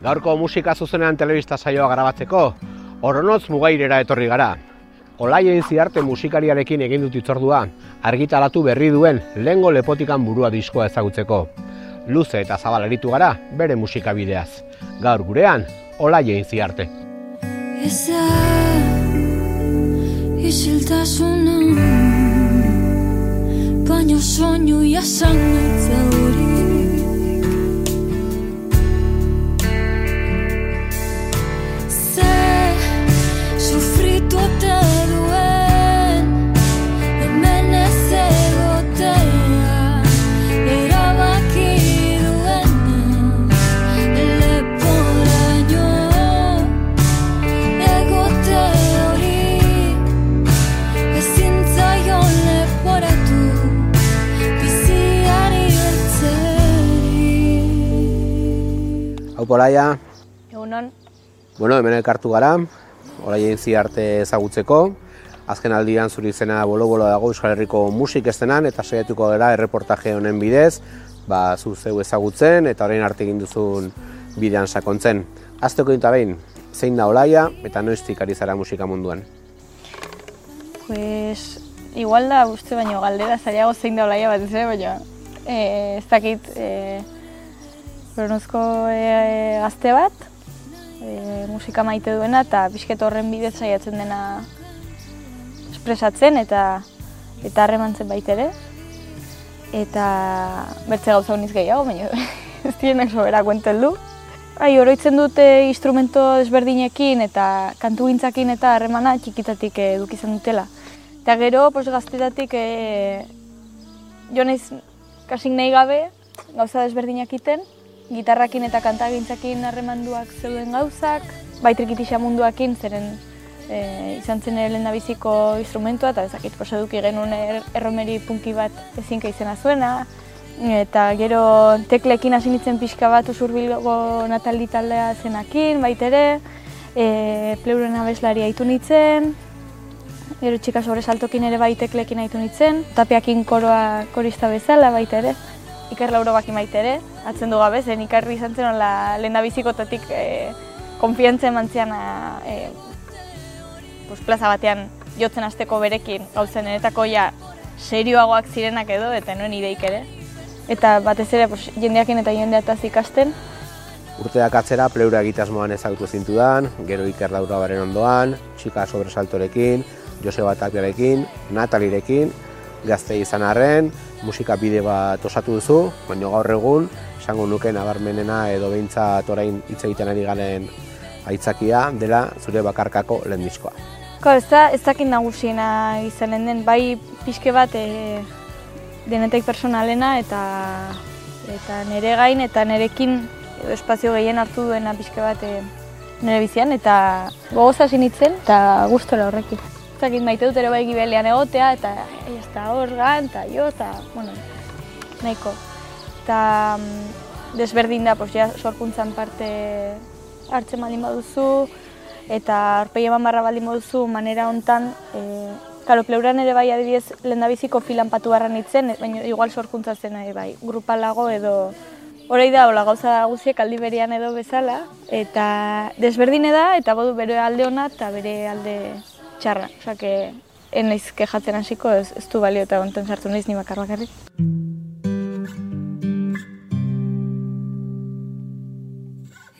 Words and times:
Gaurko 0.00 0.36
musika 0.40 0.74
zuzenean 0.74 1.16
telebista 1.20 1.58
saioa 1.58 1.88
grabatzeko, 1.92 2.42
Oronotz 3.04 3.50
mugairera 3.52 3.98
etorri 4.00 4.28
gara. 4.30 4.54
Olaien 5.20 5.60
ziarte 5.62 6.00
musikariarekin 6.00 6.80
egin 6.86 7.04
dut 7.04 7.18
itzordua, 7.20 7.66
argitaratu 8.08 8.62
berri 8.64 8.88
duen 8.94 9.20
lengo 9.36 9.70
lepotikan 9.76 10.24
burua 10.24 10.48
diskoa 10.50 10.86
ezagutzeko. 10.88 11.40
Luze 12.08 12.40
eta 12.40 12.56
zabal 12.56 12.86
eritu 12.88 13.12
gara 13.12 13.34
bere 13.60 13.76
musikabideaz. 13.76 14.48
Gaur 15.04 15.24
gurean, 15.28 15.66
Olaien 15.98 16.44
ziarte. 16.44 16.88
Eza 17.84 18.24
isiltasuna 20.40 21.58
Baina 23.88 24.18
soinu 24.20 24.80
jasan 24.88 25.36
Hau 59.60 59.66
polaia, 59.66 59.98
Egunon, 60.50 60.86
bueno, 61.58 61.76
hemen 61.76 61.92
elkartu 61.92 62.30
gara, 62.32 62.54
Olaien 63.26 63.58
ziarte 63.58 64.22
ezagutzeko. 64.22 64.94
Azken 65.52 65.74
aldian 65.76 66.08
zuri 66.08 66.30
izena 66.32 66.62
bolo-bolo 66.64 67.04
dago 67.04 67.28
Euskal 67.28 67.52
Herriko 67.52 67.82
musik 67.92 68.30
estenan 68.32 68.64
eta 68.64 68.80
saiatuko 68.82 69.28
gara 69.28 69.50
erreportaje 69.52 70.14
honen 70.16 70.40
bidez, 70.40 70.80
ba, 71.28 71.58
zu 71.58 71.74
zeu 71.76 72.00
ezagutzen 72.00 72.72
eta 72.72 72.88
orain 72.88 73.04
arte 73.04 73.26
egin 73.26 73.38
duzun 73.38 73.92
bidean 74.40 74.66
sakontzen. 74.66 75.26
Azteko 75.60 75.92
dinta 75.92 76.08
behin, 76.10 76.38
zein 76.72 76.96
da 76.96 77.10
Olaia 77.12 77.50
eta 77.60 77.84
noiztik 77.84 78.24
ari 78.24 78.34
zara 78.34 78.56
musika 78.56 78.86
munduan? 78.88 79.26
pues 80.86 81.60
igual 81.94 82.30
da 82.30 82.46
uste 82.46 82.74
baino 82.74 83.02
galdera 83.02 83.36
zailago 83.38 83.74
zein 83.74 83.94
da 83.94 84.08
olaia 84.08 84.32
batez 84.32 84.54
ere, 84.54 84.64
baina 84.72 84.98
eh, 85.46 85.98
ez 85.98 86.06
dakit 86.08 86.48
eh, 86.56 87.02
Bronozko 88.20 88.60
eh, 88.92 89.56
gazte 89.62 89.94
bat, 89.96 90.12
eh, 91.00 91.46
musika 91.48 91.82
maite 91.86 92.12
duena 92.12 92.42
eta 92.44 92.66
pixket 92.68 93.00
horren 93.00 93.30
bidez 93.32 93.54
saiatzen 93.56 93.96
dena 93.96 94.18
espresatzen 95.70 96.36
eta 96.36 96.82
eta 97.40 97.64
harremantzen 97.64 98.10
baita 98.10 98.34
ere. 98.36 98.50
Eta 99.72 100.04
bertze 100.90 101.14
gauza 101.14 101.32
uniz 101.38 101.52
gehiago, 101.54 101.86
baina 101.88 102.10
ez 102.68 102.74
dienak 102.82 103.10
sobera 103.14 103.40
kuenten 103.46 103.80
du. 103.80 103.94
Ai, 104.60 104.74
oroitzen 104.76 105.16
dute 105.16 105.46
instrumento 105.70 106.20
desberdinekin 106.36 107.24
eta 107.24 107.72
kantugintzakin 107.80 108.52
eta 108.58 108.74
harremana 108.76 109.16
txikitatik 109.16 109.80
eh, 109.80 109.94
eduki 109.96 110.20
izan 110.20 110.36
dutela. 110.36 110.66
Eta 111.22 111.40
gero, 111.40 111.70
pos, 111.72 111.86
gaztetatik 111.88 112.52
e, 112.56 112.64
jo 114.36 114.44
naiz 114.44 114.62
kasik 115.28 115.52
nahi 115.52 115.72
gabe 115.72 116.02
gauza 116.56 116.82
desberdinak 116.84 117.32
iten, 117.36 117.64
gitarrakin 118.10 118.66
eta 118.66 118.80
kantagintzakin 118.82 119.64
harremanduak 119.64 120.30
zeuden 120.40 120.74
gauzak, 120.74 121.26
bai 121.62 121.74
trikitixa 121.78 122.18
munduakin, 122.18 122.74
zeren 122.76 123.12
e, 123.70 124.18
izan 124.18 124.42
zen 124.42 124.58
ere 124.58 124.72
lehendabiziko 124.74 125.34
instrumentua, 125.62 126.10
eta 126.10 126.26
ezakit 126.26 126.56
pos, 126.58 126.72
eduki 126.74 127.02
genuen 127.04 127.32
er, 127.36 127.60
erromeri 127.78 128.18
punki 128.26 128.54
bat 128.56 128.74
ezinka 128.98 129.30
izena 129.30 129.54
zuena, 129.56 129.92
eta 130.80 131.06
gero 131.16 131.42
teklekin 131.88 132.34
hasi 132.36 132.50
nintzen 132.52 132.80
pixka 132.80 133.08
bat 133.12 133.28
usurbilgo 133.30 134.26
nataldi 134.28 134.66
taldea 134.72 135.12
zenakin, 135.22 135.80
baitere, 135.84 136.24
e, 136.96 137.06
pleuren 137.62 137.94
abeslaria 138.00 138.50
aitu 138.50 138.66
nintzen, 138.66 139.30
gero 140.40 140.58
txika 140.58 140.82
sobresaltokin 140.82 141.46
ere 141.46 141.62
bai 141.62 141.76
teklekin 141.78 142.24
aitu 142.24 142.42
nintzen, 142.42 142.82
tapiakin 142.98 143.46
koroa 143.46 144.08
korista 144.16 144.50
bezala 144.50 144.90
baita 144.90 145.22
ere, 145.22 145.38
Iker 145.90 146.12
Lauro 146.14 146.32
baki 146.32 146.52
maite 146.54 146.78
ere, 146.78 146.98
atzen 147.26 147.50
du 147.50 147.58
gabe, 147.60 147.82
zen 147.82 148.02
Ikarri 148.02 148.36
izan 148.38 148.54
zen 148.54 148.78
la 148.78 149.18
lehendabizikotatik 149.18 150.06
e, 150.10 150.24
konfiantza 151.00 151.48
eman 151.48 151.68
zian 151.68 151.92
e, 151.92 152.70
pues, 154.08 154.20
plaza 154.26 154.48
batean 154.48 154.88
jotzen 155.18 155.44
hasteko 155.44 155.80
berekin, 155.80 156.24
gauzen 156.34 156.66
enetako 156.66 157.04
ja 157.10 157.30
serioagoak 157.80 158.48
zirenak 158.48 158.90
edo, 158.90 159.12
eta 159.12 159.34
nuen 159.34 159.54
ideik 159.56 159.84
ere. 159.84 160.04
Eta 160.68 160.98
batez 161.04 161.28
ere 161.34 161.48
pues, 161.48 161.70
jendeakin 161.76 162.22
eta 162.22 162.34
jendeataz 162.36 162.78
ikasten, 162.84 163.34
Urteak 164.20 164.52
atzera 164.58 164.90
pleura 164.92 165.22
egitasmoan 165.24 165.72
ezagutu 165.72 166.04
zintudan, 166.04 166.66
gero 166.84 167.06
Iker 167.08 167.32
Laura 167.32 167.56
baren 167.62 167.80
ondoan, 167.86 168.34
txika 168.60 168.84
sobresaltorekin, 168.84 169.84
Joseba 170.20 170.52
Tapiarekin, 170.60 171.22
Natalirekin, 171.56 172.28
gazte 172.84 173.16
izan 173.16 173.44
arren, 173.48 173.88
musika 174.20 174.58
bide 174.60 174.82
bat 174.84 175.24
osatu 175.24 175.56
duzu, 175.56 175.78
baina 176.08 176.28
gaur 176.34 176.52
egun, 176.52 176.90
esango 177.30 177.46
nuke 177.46 177.70
nabarmenena 177.70 178.50
edo 178.50 178.72
behintzat 178.72 179.28
orain 179.30 179.60
hitz 179.70 179.84
egiten 179.86 180.08
ari 180.10 180.24
garen 180.26 180.64
aitzakia 181.30 181.82
dela 181.94 182.24
zure 182.42 182.62
bakarkako 182.66 183.20
lehen 183.30 183.44
diskoa. 183.46 183.70
Ko, 184.20 184.32
ez 184.34 184.48
da, 184.50 184.64
ez 184.74 184.80
dakit 184.82 185.06
nagusiena 185.06 186.00
izanen 186.02 186.48
den, 186.48 186.64
bai 186.66 186.98
pixke 187.22 187.54
bat 187.54 187.70
e, 187.78 188.18
denetek 189.06 189.46
personalena 189.46 190.16
eta 190.18 190.40
eta 191.54 191.78
nire 191.86 192.16
gain 192.18 192.42
eta 192.42 192.66
nirekin 192.66 193.16
edo 193.62 193.72
espazio 193.78 194.12
gehien 194.18 194.42
hartu 194.42 194.66
duena 194.66 194.96
pixke 194.98 195.22
bat 195.22 195.46
e, 195.46 195.62
nire 196.26 196.42
bizian 196.42 196.74
eta 196.74 197.30
gogoz 197.52 197.78
hasi 197.86 198.02
nintzen 198.02 198.40
eta 198.42 198.88
gustora 198.90 199.30
horrekin. 199.30 199.62
Ez 199.94 200.02
dakit 200.02 200.26
maite 200.26 200.50
dut 200.50 200.58
ere 200.58 200.74
bai 200.74 200.82
gibelean 200.90 201.30
egotea 201.30 201.72
eta 201.78 201.94
ez 202.26 202.46
da 202.56 202.72
hor 202.74 202.98
gan, 202.98 203.30
eta 203.30 203.46
jo, 203.54 203.70
eta, 203.70 203.94
bueno, 204.16 204.34
nahiko. 205.22 205.54
Eta 206.22 206.76
mm, 206.78 207.56
desberdin 207.58 208.04
da, 208.04 208.14
pues, 208.14 208.32
ja, 208.32 208.50
sorkuntzan 208.50 209.12
parte 209.12 209.96
hartzen 210.50 210.80
baldin 210.80 211.02
baduzu, 211.02 211.68
eta 212.28 212.60
aurpegi 212.84 213.10
eman 213.10 213.24
barra 213.26 213.42
baldin 213.42 213.66
baduzu 213.66 214.06
manera 214.06 214.48
hontan, 214.48 214.92
e, 215.14 215.24
Karo, 215.90 216.04
pleuran 216.04 216.38
ere 216.38 216.52
bai 216.54 216.68
adibidez 216.70 217.16
lehendabiziko 217.24 217.80
filan 217.80 218.10
patu 218.12 218.30
barra 218.30 218.50
nintzen, 218.52 218.92
baina 219.00 219.24
igual 219.26 219.50
sorkuntza 219.50 219.96
zen 219.96 220.14
ere 220.20 220.34
bai, 220.36 220.52
grupalago 220.62 221.30
edo 221.30 221.72
Horei 222.30 222.52
da, 222.54 222.68
hola 222.70 222.84
gauza 222.86 223.24
guziek 223.26 223.58
aldi 223.58 223.74
berean 223.82 224.12
edo 224.14 224.28
bezala, 224.36 224.76
eta 225.10 225.46
desberdine 225.98 226.52
da, 226.54 226.76
eta 226.78 226.94
bodu 226.94 227.16
bere 227.18 227.40
alde 227.42 227.66
ona 227.66 227.88
eta 227.90 228.12
bere 228.14 228.36
alde 228.46 228.76
txarra. 229.42 229.66
Osa, 229.80 229.96
que 229.98 230.30
en 230.70 230.92
naiz 230.94 231.10
kejatzen 231.10 231.58
hasiko 231.58 231.90
ez, 231.90 232.12
ez 232.14 232.28
du 232.30 232.38
balio 232.38 232.62
eta 232.62 232.78
hontan 232.78 233.10
sartu 233.10 233.34
naiz 233.34 233.48
ni 233.50 233.58
bakar 233.58 233.82
bakarrik. 233.82 234.14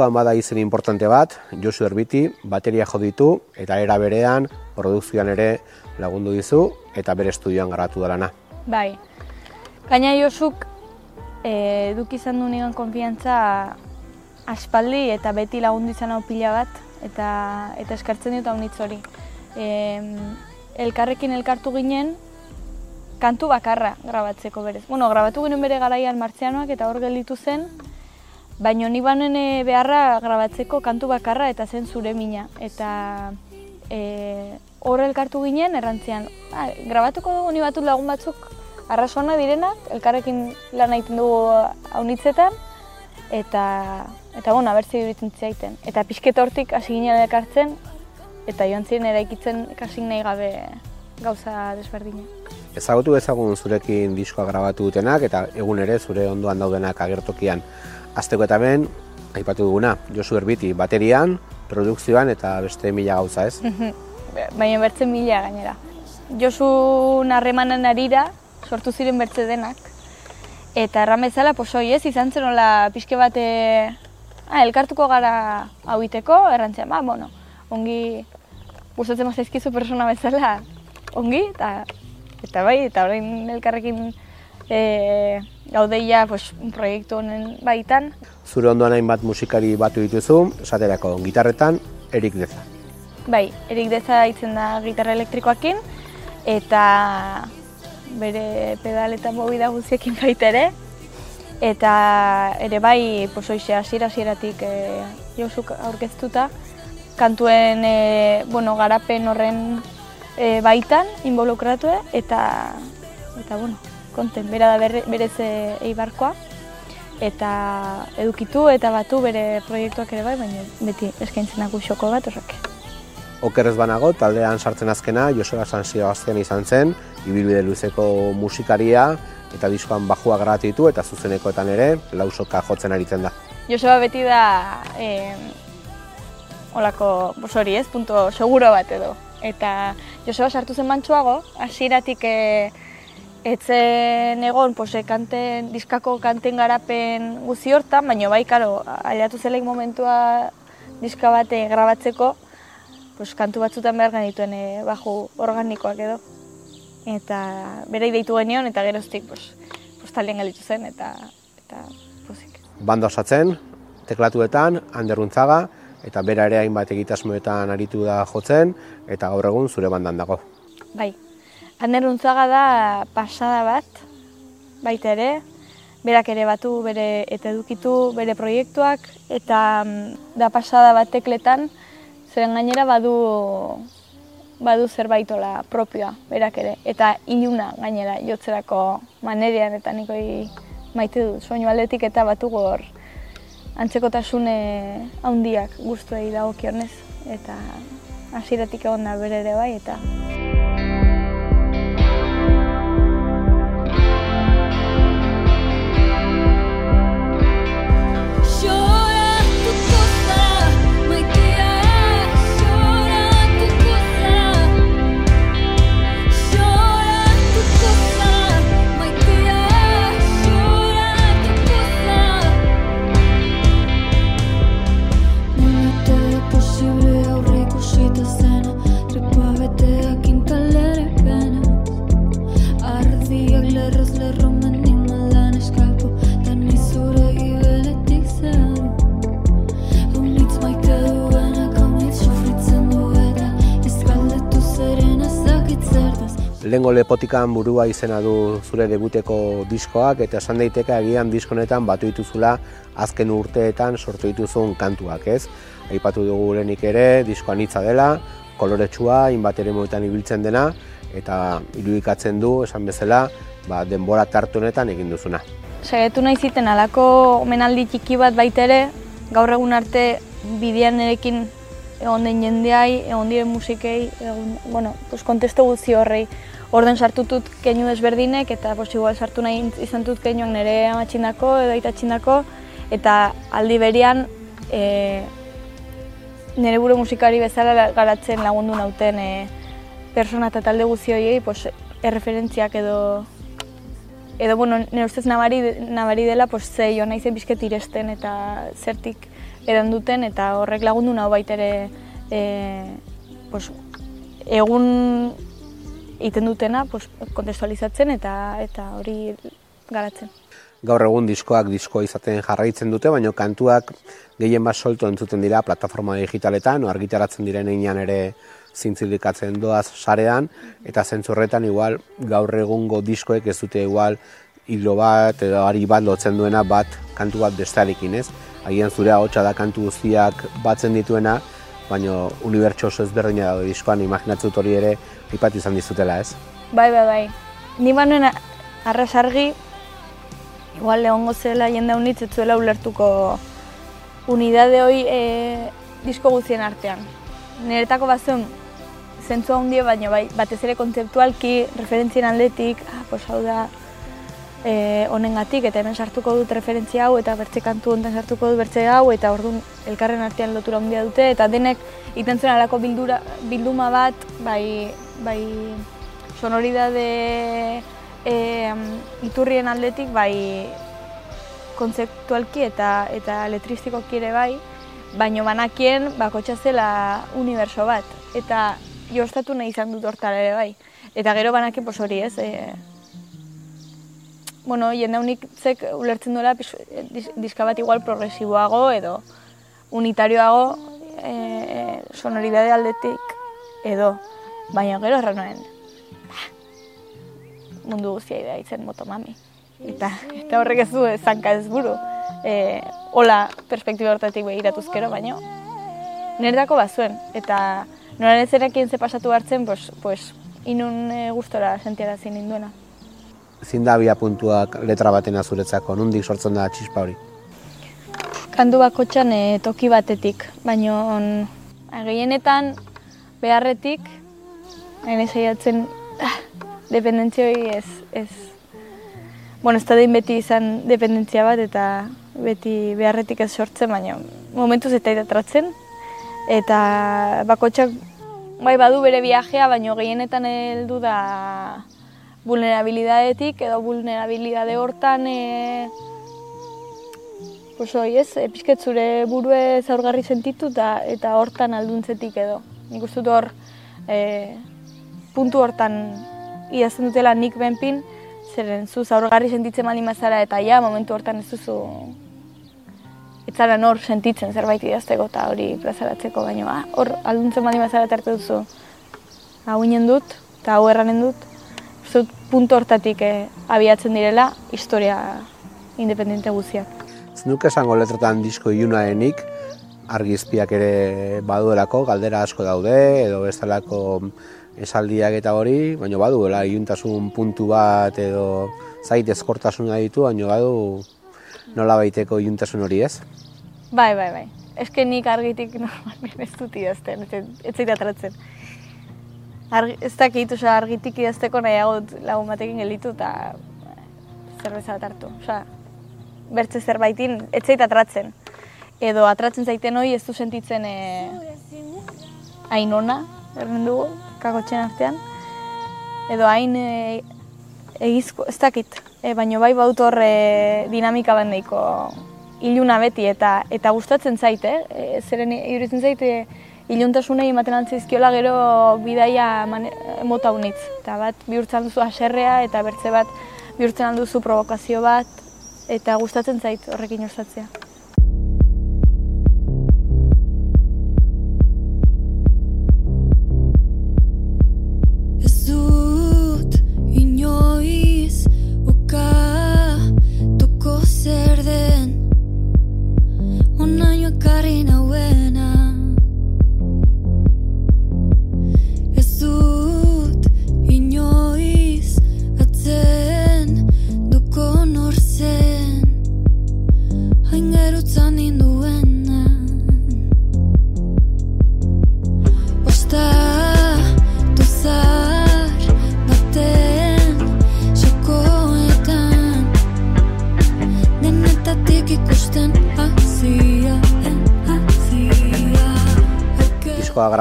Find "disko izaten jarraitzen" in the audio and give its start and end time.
311.68-312.90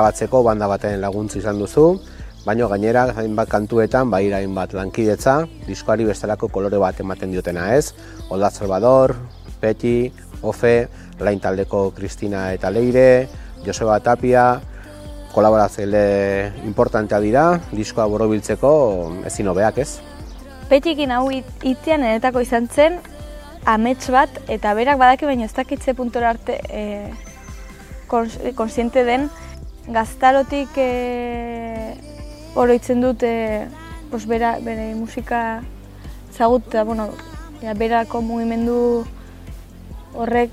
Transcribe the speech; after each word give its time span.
Grabatzeko 0.10 0.42
banda 0.42 0.66
baten 0.66 1.02
laguntza 1.02 1.38
izan 1.38 1.60
duzu, 1.60 2.00
baino 2.42 2.68
gainera 2.68 3.12
hainbat 3.14 3.50
kantuetan 3.50 4.10
bai 4.10 4.32
hainbat 4.34 4.74
lankidetza, 4.74 5.46
diskoari 5.68 6.06
bestelako 6.08 6.48
kolore 6.50 6.80
bat 6.82 7.00
ematen 7.00 7.30
diotena 7.32 7.76
ez, 7.76 7.94
Olda 8.30 8.50
Salvador, 8.50 9.14
Peti, 9.62 10.12
Ofe, 10.42 10.88
Lain 11.20 11.40
taldeko 11.40 11.92
Kristina 11.92 12.54
eta 12.54 12.72
Leire, 12.72 13.28
Joseba 13.66 14.00
Tapia, 14.00 14.60
kolaboratzaile 15.34 16.54
importantea 16.66 17.20
dira, 17.20 17.60
diskoa 17.72 18.08
borobiltzeko 18.08 18.72
ezin 19.30 19.48
hobeak 19.52 19.78
ez. 19.78 20.00
Petikin 20.70 21.12
hau 21.12 21.28
itzian 21.30 22.02
enetako 22.02 22.42
izan 22.42 22.66
zen, 22.68 22.98
amets 23.66 24.10
bat, 24.10 24.42
eta 24.48 24.74
berak 24.74 24.98
badaki 24.98 25.30
baina 25.30 25.46
ez 25.46 25.54
dakitze 25.54 25.94
puntora 25.94 26.32
arte 26.34 26.58
e, 26.70 27.12
kons, 28.08 28.40
konsiente 28.56 29.04
den, 29.06 29.30
gaztarotik 29.90 30.78
e, 30.78 31.96
oroitzen 32.56 33.02
dut 33.02 33.24
e, 33.26 33.68
pos, 34.12 34.26
bera, 34.30 34.58
bere 34.62 34.94
musika 34.96 35.62
zagut, 36.36 36.68
eta, 36.70 36.84
bueno, 36.84 37.10
ja, 37.62 37.74
berako 37.74 38.22
mugimendu 38.22 39.06
horrek 40.14 40.52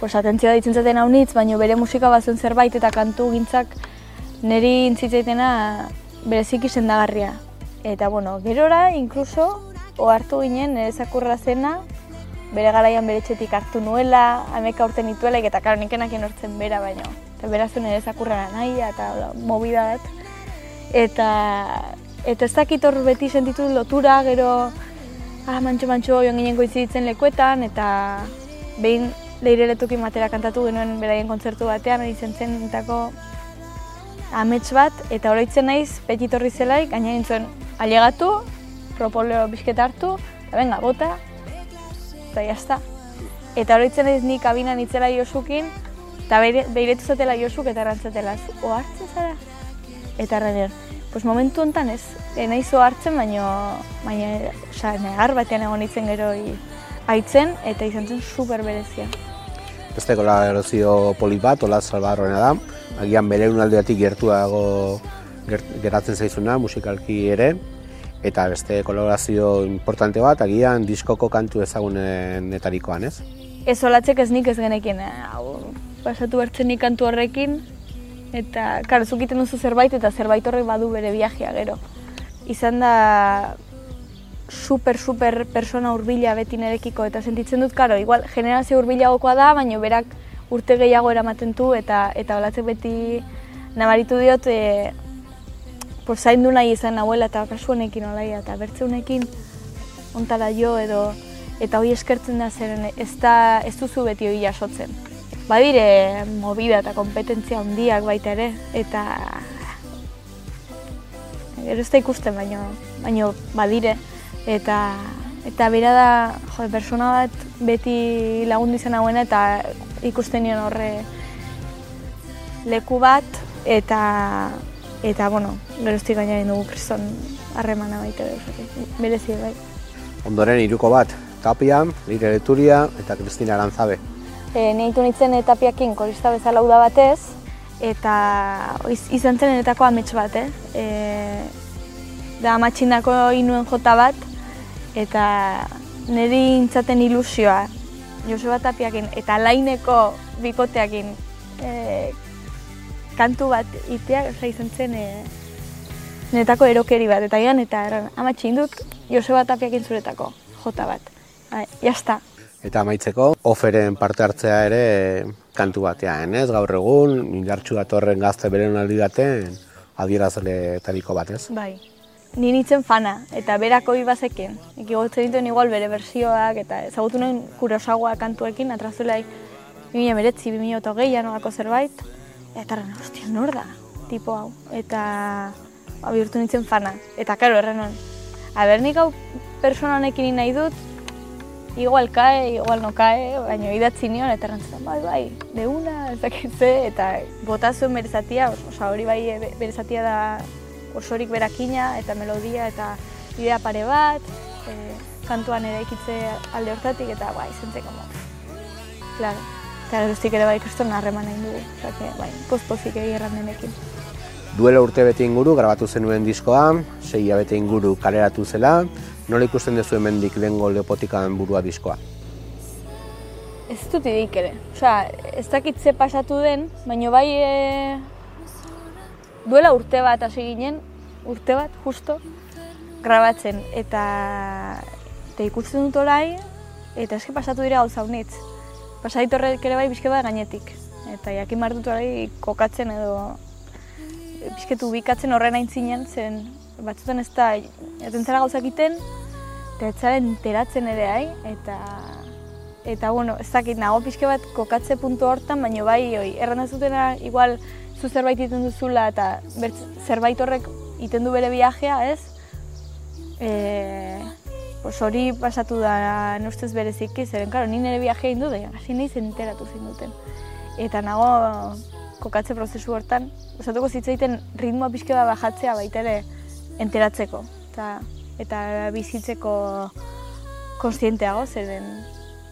pues, 0.00 0.14
atentzioa 0.14 0.56
ditzen 0.56 0.74
zaten 0.74 1.00
hau 1.00 1.08
nitz, 1.12 1.32
baina 1.36 1.58
bere 1.60 1.76
musika 1.76 2.10
bazen 2.12 2.38
zerbait 2.38 2.74
eta 2.76 2.90
kantu 2.94 3.30
gintzak 3.34 3.72
niri 4.42 4.86
intzitzaitena 4.88 5.88
bereziki 6.24 6.68
sendagarria. 6.68 7.34
Eta, 7.84 8.08
bueno, 8.08 8.38
gerora, 8.44 8.90
inkluso, 8.96 9.72
ohartu 9.96 10.42
ginen, 10.44 10.74
nire 10.76 10.92
zakurra 10.92 11.36
zena, 11.38 11.78
bere 12.52 12.72
garaian 12.72 13.06
bere 13.06 13.24
txetik 13.24 13.52
hartu 13.56 13.80
nuela, 13.80 14.44
ameka 14.56 14.84
urte 14.84 15.04
nituela, 15.04 15.40
eta 15.40 15.60
karo 15.64 15.80
nikenak 15.80 16.12
hortzen 16.12 16.58
bera 16.58 16.80
baino. 16.80 17.29
Eta 17.40 17.48
beraztu 17.48 17.80
nire 17.80 18.02
zakurra 18.04 18.50
nahi, 18.52 18.74
eta 18.84 19.06
hola, 19.14 19.28
movida 19.48 19.86
bat. 19.94 20.08
Eta, 20.92 21.28
eta 22.28 22.44
ez 22.44 22.52
dakit 22.52 22.84
hor 22.84 22.98
beti 23.06 23.30
sentitu 23.32 23.64
lotura, 23.72 24.18
gero, 24.26 24.50
ah, 25.48 25.60
mantxo 25.64 25.88
mantxo 25.88 26.20
joan 26.20 26.36
ginen 26.36 26.60
goizitzen 26.60 27.08
lekuetan, 27.08 27.64
eta 27.64 27.88
behin 28.84 29.08
leire 29.40 29.70
letuki 29.72 29.96
matera 29.96 30.28
kantatu 30.28 30.66
genuen 30.68 30.98
beraien 31.00 31.32
kontzertu 31.32 31.64
batean, 31.64 32.04
izan 32.12 32.36
zen 32.36 32.58
entako 32.66 33.06
amets 34.36 34.68
bat, 34.76 34.92
eta 35.08 35.32
oroitzen 35.32 35.72
naiz, 35.72 35.96
petitorri 36.04 36.52
zelaik, 36.52 36.90
gaina 36.92 37.16
nintzen 37.16 37.48
alegatu, 37.80 38.34
propoleo 39.00 39.46
bizketa 39.48 39.88
hartu, 39.88 40.18
eta 40.44 40.60
venga, 40.60 40.84
bota, 40.84 41.14
eta 42.30 42.50
jazta. 42.52 42.82
Eta 43.56 43.80
oroitzen 43.80 44.12
naiz 44.12 44.20
ni 44.28 44.36
kabina 44.38 44.76
nitzela 44.76 45.08
Josukin, 45.16 45.72
eta 46.30 46.38
behiretu 46.70 47.02
zatela 47.02 47.34
Josuk 47.34 47.66
eta 47.66 47.82
errantzatela, 47.82 48.36
ohartzen 48.62 49.08
zara? 49.16 49.32
Eta 50.14 50.36
erraner, 50.36 50.70
pues 51.10 51.24
momentu 51.24 51.64
honetan 51.64 51.90
ez, 51.90 52.04
e, 52.36 52.44
nahiz 52.46 52.68
ohartzen, 52.70 53.16
baino, 53.18 53.42
baina, 54.04 54.52
oza, 54.68 54.92
negar 55.02 55.34
batean 55.34 55.64
egon 55.66 55.82
nintzen 55.82 56.06
gero 56.06 56.28
aitzen, 57.10 57.56
eta 57.66 57.88
izan 57.88 58.06
zen 58.06 58.22
super 58.22 58.62
berezia. 58.62 59.08
Beste 59.96 60.14
kolaborazio 60.14 61.16
polit 61.18 61.42
bat, 61.42 61.66
Ola 61.66 61.80
Salvadorena 61.82 62.38
da, 62.38 62.54
agian 63.02 63.26
bere 63.28 63.50
unaldeatik 63.50 63.98
gertuago 63.98 64.62
geratzen 65.82 66.14
zaizuna, 66.14 66.60
musikalki 66.62 67.24
ere, 67.34 67.56
eta 68.22 68.46
beste 68.54 68.84
kolaborazio 68.86 69.64
importante 69.66 70.22
bat, 70.22 70.46
agian 70.46 70.86
diskoko 70.86 71.26
kantu 71.26 71.66
ezagunetarikoan, 71.66 73.10
ez? 73.10 73.16
Ez 73.66 73.80
olatzek 73.82 74.22
ez 74.22 74.30
nik 74.30 74.46
ez 74.46 74.60
genekin, 74.62 75.02
hau, 75.34 75.72
pasatu 76.04 76.40
bertzen 76.40 76.70
nik 76.70 76.80
kantu 76.80 77.08
horrekin, 77.08 77.60
eta, 78.32 78.80
karo, 78.88 79.04
zukiten 79.04 79.38
duzu 79.42 79.58
zerbait, 79.58 79.92
eta 79.92 80.10
zerbait 80.10 80.46
horrek 80.46 80.66
badu 80.66 80.90
bere 80.90 81.12
viajea 81.12 81.52
gero. 81.56 81.76
Izan 82.50 82.80
da, 82.80 82.94
super, 84.50 84.98
super 84.98 85.46
persona 85.46 85.92
urbila 85.94 86.34
beti 86.34 86.58
nerekiko, 86.58 87.04
eta 87.06 87.22
sentitzen 87.22 87.62
dut, 87.62 87.74
karo, 87.74 87.98
igual, 87.98 88.26
generazio 88.34 88.78
urbilagokoa 88.82 89.34
da, 89.38 89.52
baina 89.54 89.78
berak 89.78 90.10
urte 90.50 90.76
gehiago 90.80 91.10
eramaten 91.10 91.54
du, 91.54 91.72
eta, 91.74 92.10
eta 92.16 92.38
olatzek 92.40 92.66
beti 92.66 92.94
nabaritu 93.78 94.18
diot, 94.18 94.46
e, 94.50 94.90
por 96.06 96.18
zaindu 96.18 96.50
nahi 96.50 96.72
izan 96.74 96.96
nahuela 96.98 97.28
eta 97.30 97.44
kasu 97.46 97.76
honekin 97.76 98.08
olaia, 98.10 98.40
eta 98.42 98.56
bertze 98.58 98.84
honekin 98.84 99.26
ontara 100.18 100.50
jo 100.50 100.74
edo, 100.78 101.04
eta 101.62 101.78
hoi 101.78 101.92
eskertzen 101.94 102.42
da 102.42 102.50
zeren 102.50 102.90
ez, 102.96 103.12
da, 103.22 103.60
ez 103.62 103.76
duzu 103.78 104.08
beti 104.08 104.26
hori 104.26 104.42
jasotzen. 104.42 105.09
Badire, 105.50 106.24
movida 106.38 106.78
eta 106.78 106.92
kompetentzia 106.94 107.58
handiak 107.58 108.04
baita 108.06 108.36
ere, 108.36 108.52
eta 108.78 109.02
gero 111.64 111.82
ez 111.82 111.88
da 111.90 111.98
ikusten, 111.98 112.36
baino, 112.38 112.60
baino 113.02 113.32
badire. 113.58 113.96
Eta, 114.46 114.76
eta 115.50 115.68
bera 115.74 115.94
da, 115.96 116.10
jo, 116.54 116.68
persona 116.70 117.10
bat 117.16 117.42
beti 117.66 118.46
lagundu 118.46 118.78
izan 118.78 118.94
hauena 118.94 119.24
eta 119.26 119.40
ikusten 120.06 120.46
nion 120.46 120.62
horre 120.68 120.92
leku 122.70 123.00
bat, 123.02 123.26
eta, 123.64 124.00
eta 125.02 125.28
bueno, 125.34 125.56
geroztik 125.80 126.20
gaina 126.20 126.44
dugu 126.46 126.68
kriston 126.70 127.02
harremana 127.58 128.04
baita 128.04 128.28
berezi 129.00 129.34
bai. 129.42 129.52
Ondoren 130.30 130.62
iruko 130.62 130.94
bat, 130.94 131.10
Tapia, 131.42 131.82
Lire 132.06 132.36
Leturia 132.36 132.84
eta 133.00 133.18
Kristina 133.18 133.56
Arantzabe. 133.58 133.98
E, 134.54 134.72
Neitu 134.74 135.02
nintzen 135.02 135.36
Tapiakin 135.46 135.94
korista 135.94 136.30
bezala 136.34 136.62
da 136.66 136.78
batez, 136.82 137.20
eta 137.80 138.14
izan 138.88 139.38
zen 139.38 139.54
enetako 139.54 139.84
amets 139.86 140.12
bat, 140.12 140.34
eh? 140.36 140.48
E, 140.74 140.84
da 142.42 142.56
amatxindako 142.56 143.14
inuen 143.38 143.66
jota 143.70 143.94
bat, 143.96 144.16
eta 144.98 145.24
niri 146.10 146.56
intzaten 146.58 147.02
ilusioa 147.02 147.66
Joseba 148.28 148.58
Tapiakin 148.58 149.06
eta 149.16 149.38
laineko 149.38 150.14
bikoteakin 150.42 151.12
e, 151.62 151.70
kantu 153.16 153.52
bat 153.52 153.78
iteak 153.88 154.32
oza, 154.32 154.50
izan 154.50 154.72
zen 154.76 154.96
e, 154.96 155.06
netako 156.32 156.66
erokeri 156.70 157.06
bat, 157.10 157.22
eta 157.26 157.38
egan, 157.38 157.62
eta 157.62 157.84
erran, 157.86 158.10
amatxin 158.16 158.58
dut 158.58 158.74
Joseba 159.10 159.44
Tapiakin 159.44 159.84
zuretako 159.84 160.32
jota 160.64 160.90
bat. 160.90 161.14
Bai, 161.50 161.66
jazta. 161.82 162.20
Eta 162.60 162.82
amaitzeko, 162.84 163.30
oferen 163.48 163.94
parte 163.96 164.24
hartzea 164.26 164.56
ere 164.66 164.80
kantu 165.56 165.86
batean, 165.86 166.34
ez? 166.36 166.48
Gaur 166.52 166.74
egun, 166.76 167.14
indartxu 167.38 167.78
datorren 167.78 168.20
gazte 168.20 168.50
beren 168.52 168.76
aldi 168.76 168.98
baten, 169.00 169.54
adierazle 169.96 170.56
tariko 170.84 171.16
bat, 171.16 171.32
ez? 171.32 171.46
Bai. 171.56 171.72
Ni 172.36 172.52
nintzen 172.52 172.84
fana, 172.86 173.14
eta 173.34 173.56
berako 173.58 173.96
ibazeken. 173.98 174.58
Eki 174.76 174.92
gotzen 174.92 175.26
dituen 175.26 175.48
igual 175.48 175.72
bere 175.72 175.88
bersioak, 175.90 176.60
eta 176.60 176.82
ezagutu 176.90 177.18
nuen 177.18 177.40
kurosagoa 177.58 178.12
kantuekin, 178.20 178.70
atrazulai 178.76 179.24
2000 179.94 180.14
meretzi, 180.20 180.52
2000 180.52 181.24
nolako 181.24 181.50
zerbait. 181.50 182.04
Eta 182.54 182.76
erren, 182.76 182.92
ostia, 183.00 183.26
nor 183.32 183.54
da, 183.56 183.64
tipo 184.12 184.36
hau. 184.36 184.52
Eta 184.76 185.00
ba, 186.02 186.12
bihurtu 186.12 186.38
nintzen 186.38 186.68
fana. 186.68 186.92
Eta 187.16 187.40
karo, 187.40 187.56
erren 187.56 187.80
hon, 187.86 187.98
aber 188.54 188.84
nik 188.84 189.00
hau 189.00 189.10
persona 189.64 189.96
honekin 189.96 190.36
nahi 190.36 190.52
dut, 190.52 190.76
igual 191.76 192.10
kae, 192.10 192.54
igual 192.54 192.82
no 192.82 192.92
kae, 192.94 193.38
baina 193.46 193.72
idatzi 193.74 194.08
nion, 194.08 194.30
eta 194.30 194.48
errantzen, 194.48 194.84
bai, 194.84 194.98
bai, 195.04 195.22
ez 196.12 196.18
dakitze, 196.20 196.70
eta 196.88 197.10
bota 197.46 197.72
zuen 197.72 197.94
berezatia, 197.94 198.50
osa 198.68 198.90
hori 198.90 199.04
bai 199.04 199.20
berezatia 199.58 200.02
da 200.02 200.16
osorik 200.94 201.30
berakina, 201.30 201.98
eta 201.98 202.14
melodia, 202.14 202.66
eta 202.68 202.96
idea 203.38 203.58
pare 203.62 203.84
bat, 203.84 204.22
e, 204.68 204.74
kantuan 205.28 205.64
ere 205.64 205.84
ikitze 205.86 206.18
alde 206.54 206.74
hortatik, 206.74 207.08
eta 207.14 207.30
bai, 207.36 207.48
zentzen 207.60 207.86
como, 207.86 208.02
claro. 209.18 209.38
Eta 209.90 210.04
geroztik 210.04 210.34
ere 210.38 210.44
bai 210.46 210.58
kriston 210.62 210.92
harreman 210.94 211.24
nahi 211.26 211.38
dugu, 211.42 211.62
eta 211.78 212.10
bai, 212.18 212.30
pozpozik 212.50 212.96
egi 212.96 213.18
denekin. 213.18 213.72
Duela 214.58 214.80
urte 214.82 215.04
bete 215.06 215.24
inguru 215.24 215.54
grabatu 215.54 215.86
zenuen 215.86 216.24
diskoa, 216.26 216.82
sei 217.02 217.26
bete 217.32 217.56
inguru 217.56 217.96
kaleratu 217.96 218.44
zela, 218.44 218.84
nola 219.30 219.46
ikusten 219.46 219.76
dezu 219.78 219.94
hemendik 219.94 220.34
lehengo 220.42 220.68
leopotikan 220.74 221.36
burua 221.38 221.62
diskoa? 221.62 221.94
Ez 223.70 223.78
dut 223.92 224.06
idik 224.10 224.34
ere. 224.40 224.56
Osea, 224.74 225.04
ez 225.38 225.46
dakit 225.52 225.78
ze 225.78 225.92
pasatu 225.94 226.40
den, 226.42 226.66
baina 226.86 227.12
bai 227.14 227.26
e, 227.30 227.50
duela 229.46 229.70
urte 229.76 230.02
bat 230.02 230.22
hasi 230.26 230.42
ginen, 230.48 230.80
urte 231.24 231.54
bat, 231.54 231.76
justo, 231.84 232.18
grabatzen. 233.04 233.62
Eta, 233.78 234.02
eta 235.30 235.46
ikusten 235.46 235.86
dut 235.86 236.00
orai, 236.02 236.34
eta 236.98 237.20
eski 237.20 237.36
pasatu 237.36 237.62
dira 237.62 237.84
gauza 237.84 238.02
unitz. 238.02 238.34
Pasaditu 239.04 239.38
horrek 239.38 239.64
ere 239.64 239.78
bai 239.78 239.86
bizke 239.92 240.10
bat 240.10 240.26
gainetik. 240.26 240.74
Eta 241.14 241.30
jakin 241.38 241.68
dut 241.78 241.86
orai 241.86 242.28
kokatzen 242.40 242.90
edo 242.90 243.36
bizketu 244.56 244.90
bikatzen 244.90 245.32
horren 245.32 245.54
aintzinen, 245.54 246.06
zen 246.06 246.42
batzutan 246.82 247.20
ez 247.20 247.28
da, 247.36 247.54
jaten 248.00 248.24
zara 248.24 248.40
gauzak 248.40 248.64
iten, 248.64 248.96
eta 249.80 249.88
ez 249.88 249.96
zara 249.96 250.16
enteratzen 250.20 250.88
ere 250.92 251.06
hai, 251.08 251.28
eta 251.48 251.76
eta 252.84 253.10
bueno, 253.10 253.36
ez 253.40 253.48
dakit 253.48 253.78
nago 253.80 254.02
pixke 254.04 254.26
bat 254.28 254.44
kokatze 254.52 254.98
puntu 255.00 255.24
hortan, 255.24 255.62
baina 255.64 255.84
bai, 255.84 256.02
oi, 256.18 256.34
erran 256.36 256.66
zutena, 256.68 257.14
igual, 257.16 257.56
zu 257.96 258.08
zerbait 258.08 258.40
iten 258.40 258.64
duzula 258.64 259.06
eta 259.08 259.40
zerbait 260.06 260.40
horrek 260.40 260.68
iten 261.00 261.24
du 261.24 261.32
bere 261.32 261.48
viajea, 261.48 261.96
ez? 262.12 262.20
E, 263.40 264.20
pues 264.82 265.00
hori 265.00 265.30
pasatu 265.32 265.80
da 265.80 266.38
nustez 266.44 266.74
bereziki, 266.76 267.24
zeren, 267.24 267.48
karo, 267.48 267.66
ni 267.66 267.80
nire 267.80 268.00
viajea 268.04 268.36
indu 268.36 268.52
da, 268.52 268.60
hasi 268.76 268.96
nahi 268.96 269.08
zenteratu 269.08 269.64
zein 269.64 269.88
duten. 269.88 270.12
Eta 270.76 271.00
nago 271.00 271.76
kokatze 272.20 272.56
prozesu 272.56 272.92
hortan, 272.92 273.32
osatuko 273.60 273.88
zitzaiten 273.88 274.40
ritmoa 274.60 274.92
pixke 274.92 275.16
bat 275.16 275.28
bajatzea 275.32 275.76
baita 275.80 276.04
ere 276.04 276.18
enteratzeko. 276.80 277.46
Eta, 277.72 277.94
eta 278.40 278.90
bizitzeko 278.96 279.54
konstienteago, 280.80 281.46
zeren 281.46 281.88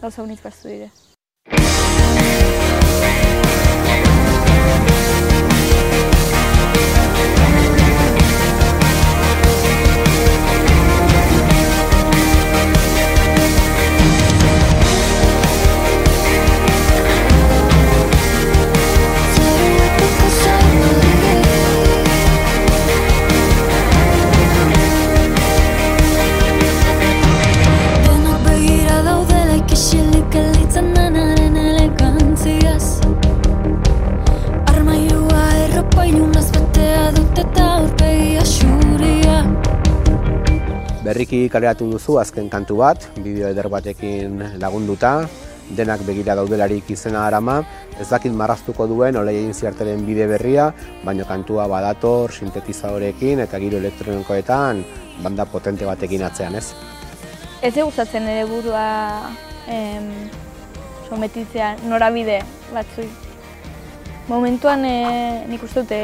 gauza 0.01 0.23
unitz 0.23 0.41
baztu 0.45 0.75
Berriki 41.09 41.47
kaleratu 41.49 41.87
duzu 41.89 42.19
azken 42.21 42.51
kantu 42.53 42.75
bat, 42.83 43.07
bideo 43.17 43.47
eder 43.49 43.65
batekin 43.73 44.43
lagunduta, 44.61 45.23
denak 45.73 46.03
begira 46.05 46.35
daudelarik 46.37 46.91
izena 46.93 47.23
arama, 47.25 47.63
ez 47.97 48.05
dakit 48.11 48.35
marraztuko 48.37 48.85
duen 48.85 49.17
olei 49.17 49.39
egin 49.39 49.55
ziarteren 49.57 50.03
bide 50.05 50.27
berria, 50.29 50.67
baino 51.01 51.25
kantua 51.25 51.65
badator, 51.71 52.29
sintetizadorekin 52.29 53.41
eta 53.41 53.57
giro 53.63 53.79
elektronikoetan 53.81 54.83
banda 55.23 55.47
potente 55.49 55.87
batekin 55.89 56.27
atzean, 56.27 56.59
ez? 56.61 56.75
Ez 57.65 57.73
gustatzen 57.79 58.29
ere 58.29 58.45
burua 58.45 58.85
em, 59.65 60.13
sometitzea 61.09 61.71
norabide 61.89 62.37
batzui. 62.69 63.09
Momentuan 64.29 64.85
e, 64.85 64.95
nik 65.49 65.65
uste 65.65 65.81
dute 65.81 65.99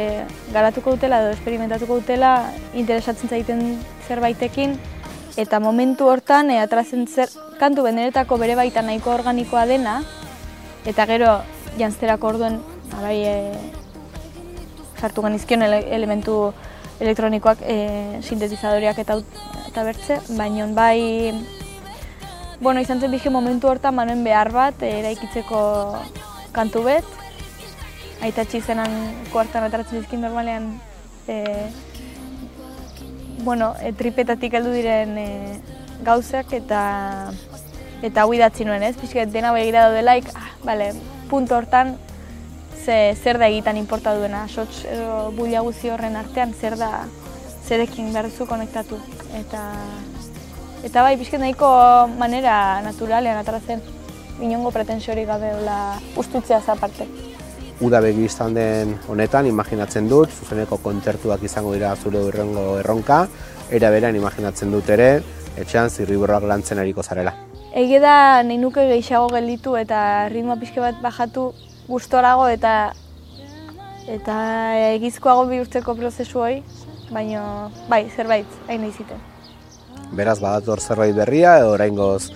garatuko 0.50 0.98
dutela 0.98 1.22
edo 1.22 1.38
esperimentatuko 1.38 2.02
dutela 2.02 2.34
interesatzen 2.74 3.30
zaiten 3.30 3.68
zerbaitekin 4.10 4.74
eta 5.38 5.60
momentu 5.60 6.08
hortan 6.08 6.52
e, 6.52 6.60
atrazen 6.60 7.08
zer 7.08 7.30
kantu 7.60 7.84
beneretako 7.84 8.38
bere 8.38 8.56
baita 8.56 8.82
nahiko 8.82 9.12
organikoa 9.12 9.66
dena 9.66 10.02
eta 10.86 11.06
gero 11.06 11.42
janzterako 11.78 12.28
orduen 12.28 12.62
abai, 12.98 13.18
e, 13.24 13.36
sartu 15.00 15.22
genizkion 15.26 15.66
ele, 15.68 15.82
elementu 15.96 16.54
elektronikoak 17.00 17.60
e, 17.62 18.22
sintetizadoreak 18.24 19.00
eta, 19.04 19.20
eta 19.68 19.84
bertze, 19.84 20.22
baina 20.38 20.68
bai 20.72 21.34
bueno, 22.60 22.80
izan 22.80 23.02
zen 23.02 23.12
bige 23.12 23.30
momentu 23.30 23.68
hortan 23.68 23.96
manuen 23.96 24.24
behar 24.24 24.52
bat 24.56 24.82
e, 24.82 24.92
eraikitzeko 25.02 25.60
kantu 26.56 26.86
bet. 26.88 27.08
Aitatxi 28.24 28.62
zenan 28.62 28.94
kuartan 29.34 29.66
ataratzen 29.68 30.00
dizkin 30.00 30.24
normalean 30.24 30.70
e, 31.28 31.68
bueno, 33.46 33.76
e, 33.80 33.94
tripetatik 33.94 34.58
heldu 34.58 34.74
diren 34.74 35.14
e, 35.22 35.30
gauzak 36.04 36.52
eta 36.58 36.82
eta 38.04 38.26
hau 38.26 38.34
idatzi 38.36 38.66
nuen, 38.66 38.84
ez? 38.84 38.96
Pixket 39.00 39.32
dena 39.32 39.54
begira 39.56 39.86
daudelaik, 39.88 40.28
ah, 40.36 40.50
bale, 40.66 40.92
punto 41.30 41.56
hortan 41.56 41.96
ze, 42.84 43.16
zer 43.16 43.40
da 43.42 43.48
egitan 43.48 43.78
inporta 43.78 44.16
duena, 44.18 44.48
sots 44.50 44.84
edo 44.90 45.32
bulia 45.38 45.62
guzi 45.66 45.94
horren 45.94 46.18
artean 46.20 46.54
zer 46.54 46.76
da 46.78 47.06
zerekin 47.66 48.12
behar 48.14 48.30
duzu 48.30 48.50
konektatu. 48.50 49.00
Eta, 49.38 49.62
eta 50.86 51.06
bai, 51.06 51.16
pixket 51.22 51.42
nahiko 51.42 51.70
manera 52.18 52.82
naturalean 52.86 53.40
ataratzen, 53.42 53.82
inongo 54.42 54.74
pretensiorik 54.76 55.30
gabe 55.30 55.54
ustutzea 56.18 56.62
aparte. 56.76 57.08
Uda 57.84 58.00
begi 58.00 58.24
izan 58.30 58.54
den 58.56 58.94
honetan, 59.12 59.50
imaginatzen 59.50 60.08
dut, 60.08 60.32
zuzeneko 60.32 60.78
kontzertuak 60.80 61.42
izango 61.44 61.74
dira 61.74 61.90
zure 61.96 62.22
urrengo 62.24 62.78
erronka, 62.80 63.26
era 63.70 63.90
berean 63.92 64.16
imaginatzen 64.16 64.72
dut 64.72 64.90
ere, 64.96 65.10
etxean 65.60 65.90
zirriborroak 65.90 66.48
lantzen 66.48 66.80
ariko 66.80 67.04
zarela. 67.04 67.34
Egia 67.76 68.00
da 68.00 68.16
nahi 68.48 68.56
nuke 68.62 68.86
gehiago 68.88 69.28
gelditu 69.34 69.76
eta 69.76 70.00
ritmoa 70.32 70.56
pixke 70.62 70.80
bat 70.80 71.02
bajatu 71.04 71.50
gustorago 71.90 72.48
eta 72.48 72.94
eta 74.08 74.40
egizkoago 74.96 75.44
bihurtzeko 75.52 75.98
prozesu 76.00 76.40
hori, 76.40 76.62
baina 77.12 77.70
bai, 77.92 78.06
zerbait, 78.16 78.48
hain 78.70 78.86
nahi 78.86 78.96
ziten. 78.96 79.20
Beraz, 80.16 80.40
badator 80.40 80.80
zerbait 80.80 81.16
berria, 81.18 81.58
oraingoz 81.68 82.32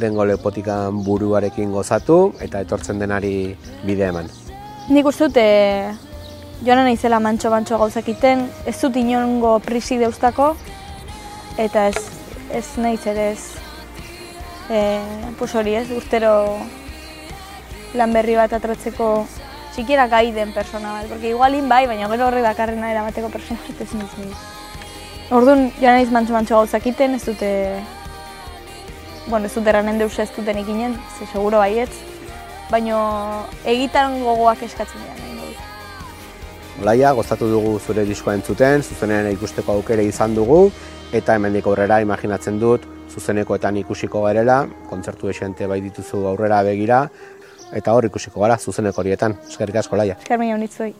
dengo 0.00 0.24
lepotikan 0.24 1.04
buruarekin 1.04 1.70
gozatu, 1.70 2.32
eta 2.40 2.64
etortzen 2.64 2.98
denari 2.98 3.52
bide 3.84 4.08
eman. 4.08 4.41
Nik 4.90 5.06
uste 5.06 5.28
dute 5.28 5.42
joanen 6.66 6.88
naizela 6.88 7.20
mantxo-mantxo 7.22 7.78
gauzak 7.78 8.08
iten, 8.10 8.48
ez 8.66 8.74
dut 8.80 8.96
inongo 8.98 9.52
prisi 9.62 9.94
deustako, 10.00 10.56
eta 11.54 11.84
ez, 11.92 12.02
ez 12.50 12.64
nahiz 12.82 13.06
ere 13.06 13.28
ez, 13.36 13.44
e, 14.66 14.80
pues 15.38 15.54
hori 15.54 15.76
ez, 15.78 15.86
urtero 15.94 16.34
lan 17.94 18.14
berri 18.16 18.34
bat 18.34 18.58
atratzeko 18.58 19.12
sikiera 19.76 20.08
gai 20.10 20.32
den 20.34 20.50
persona 20.52 20.98
bat, 20.98 21.06
porque 21.06 21.30
igualin 21.30 21.70
bai, 21.70 21.84
baina 21.86 22.10
gero 22.10 22.26
horrek 22.26 22.50
dakarrena 22.50 22.90
eramateko 22.90 23.30
persona 23.30 23.62
bat 23.68 23.86
ez 23.86 23.92
niz 23.94 24.12
niz. 24.18 24.46
Orduan, 25.30 25.68
joan 25.78 26.00
naiz 26.00 26.10
mantxo-mantxo 26.10 26.58
gauzak 26.58 26.90
iten, 26.90 27.14
ez 27.14 27.22
dute, 27.30 27.52
bueno, 29.28 29.46
ez 29.46 29.54
dute 29.54 29.70
erranen 29.70 30.02
deus 30.02 30.18
ez 30.18 30.32
duten 30.34 30.58
ikinen, 30.58 30.98
ze 31.20 31.30
seguro 31.30 31.62
baietz, 31.62 31.94
baino 32.72 32.96
egitan 33.68 34.22
gogoak 34.24 34.64
eskatzen 34.68 35.00
dira 35.04 35.14
nahi. 35.18 35.28
Olaia, 36.82 37.12
gozatu 37.12 37.46
dugu 37.50 37.72
zure 37.78 38.04
diskoa 38.08 38.34
entzuten, 38.38 38.82
zuzenean 38.82 39.28
ikusteko 39.34 39.72
aukere 39.76 40.04
izan 40.08 40.34
dugu, 40.34 40.70
eta 41.12 41.34
hemendik 41.36 41.66
aurrera 41.68 42.00
imaginatzen 42.02 42.58
dut, 42.62 42.82
zuzenekoetan 43.12 43.76
ikusiko 43.82 44.22
garela, 44.24 44.58
kontzertu 44.88 45.28
esente 45.28 45.66
bai 45.68 45.80
dituzu 45.84 46.26
aurrera 46.32 46.62
begira, 46.66 46.98
eta 47.76 47.92
hor 47.92 48.04
ikusiko 48.08 48.40
gara 48.40 48.56
zuzeneko 48.58 49.00
horietan. 49.04 49.32
Eskerrik 49.48 49.76
asko, 49.84 49.96
Laia. 50.00 50.16
Eskerrik 50.24 50.64
asko, 50.64 50.84
Laia. 50.84 50.96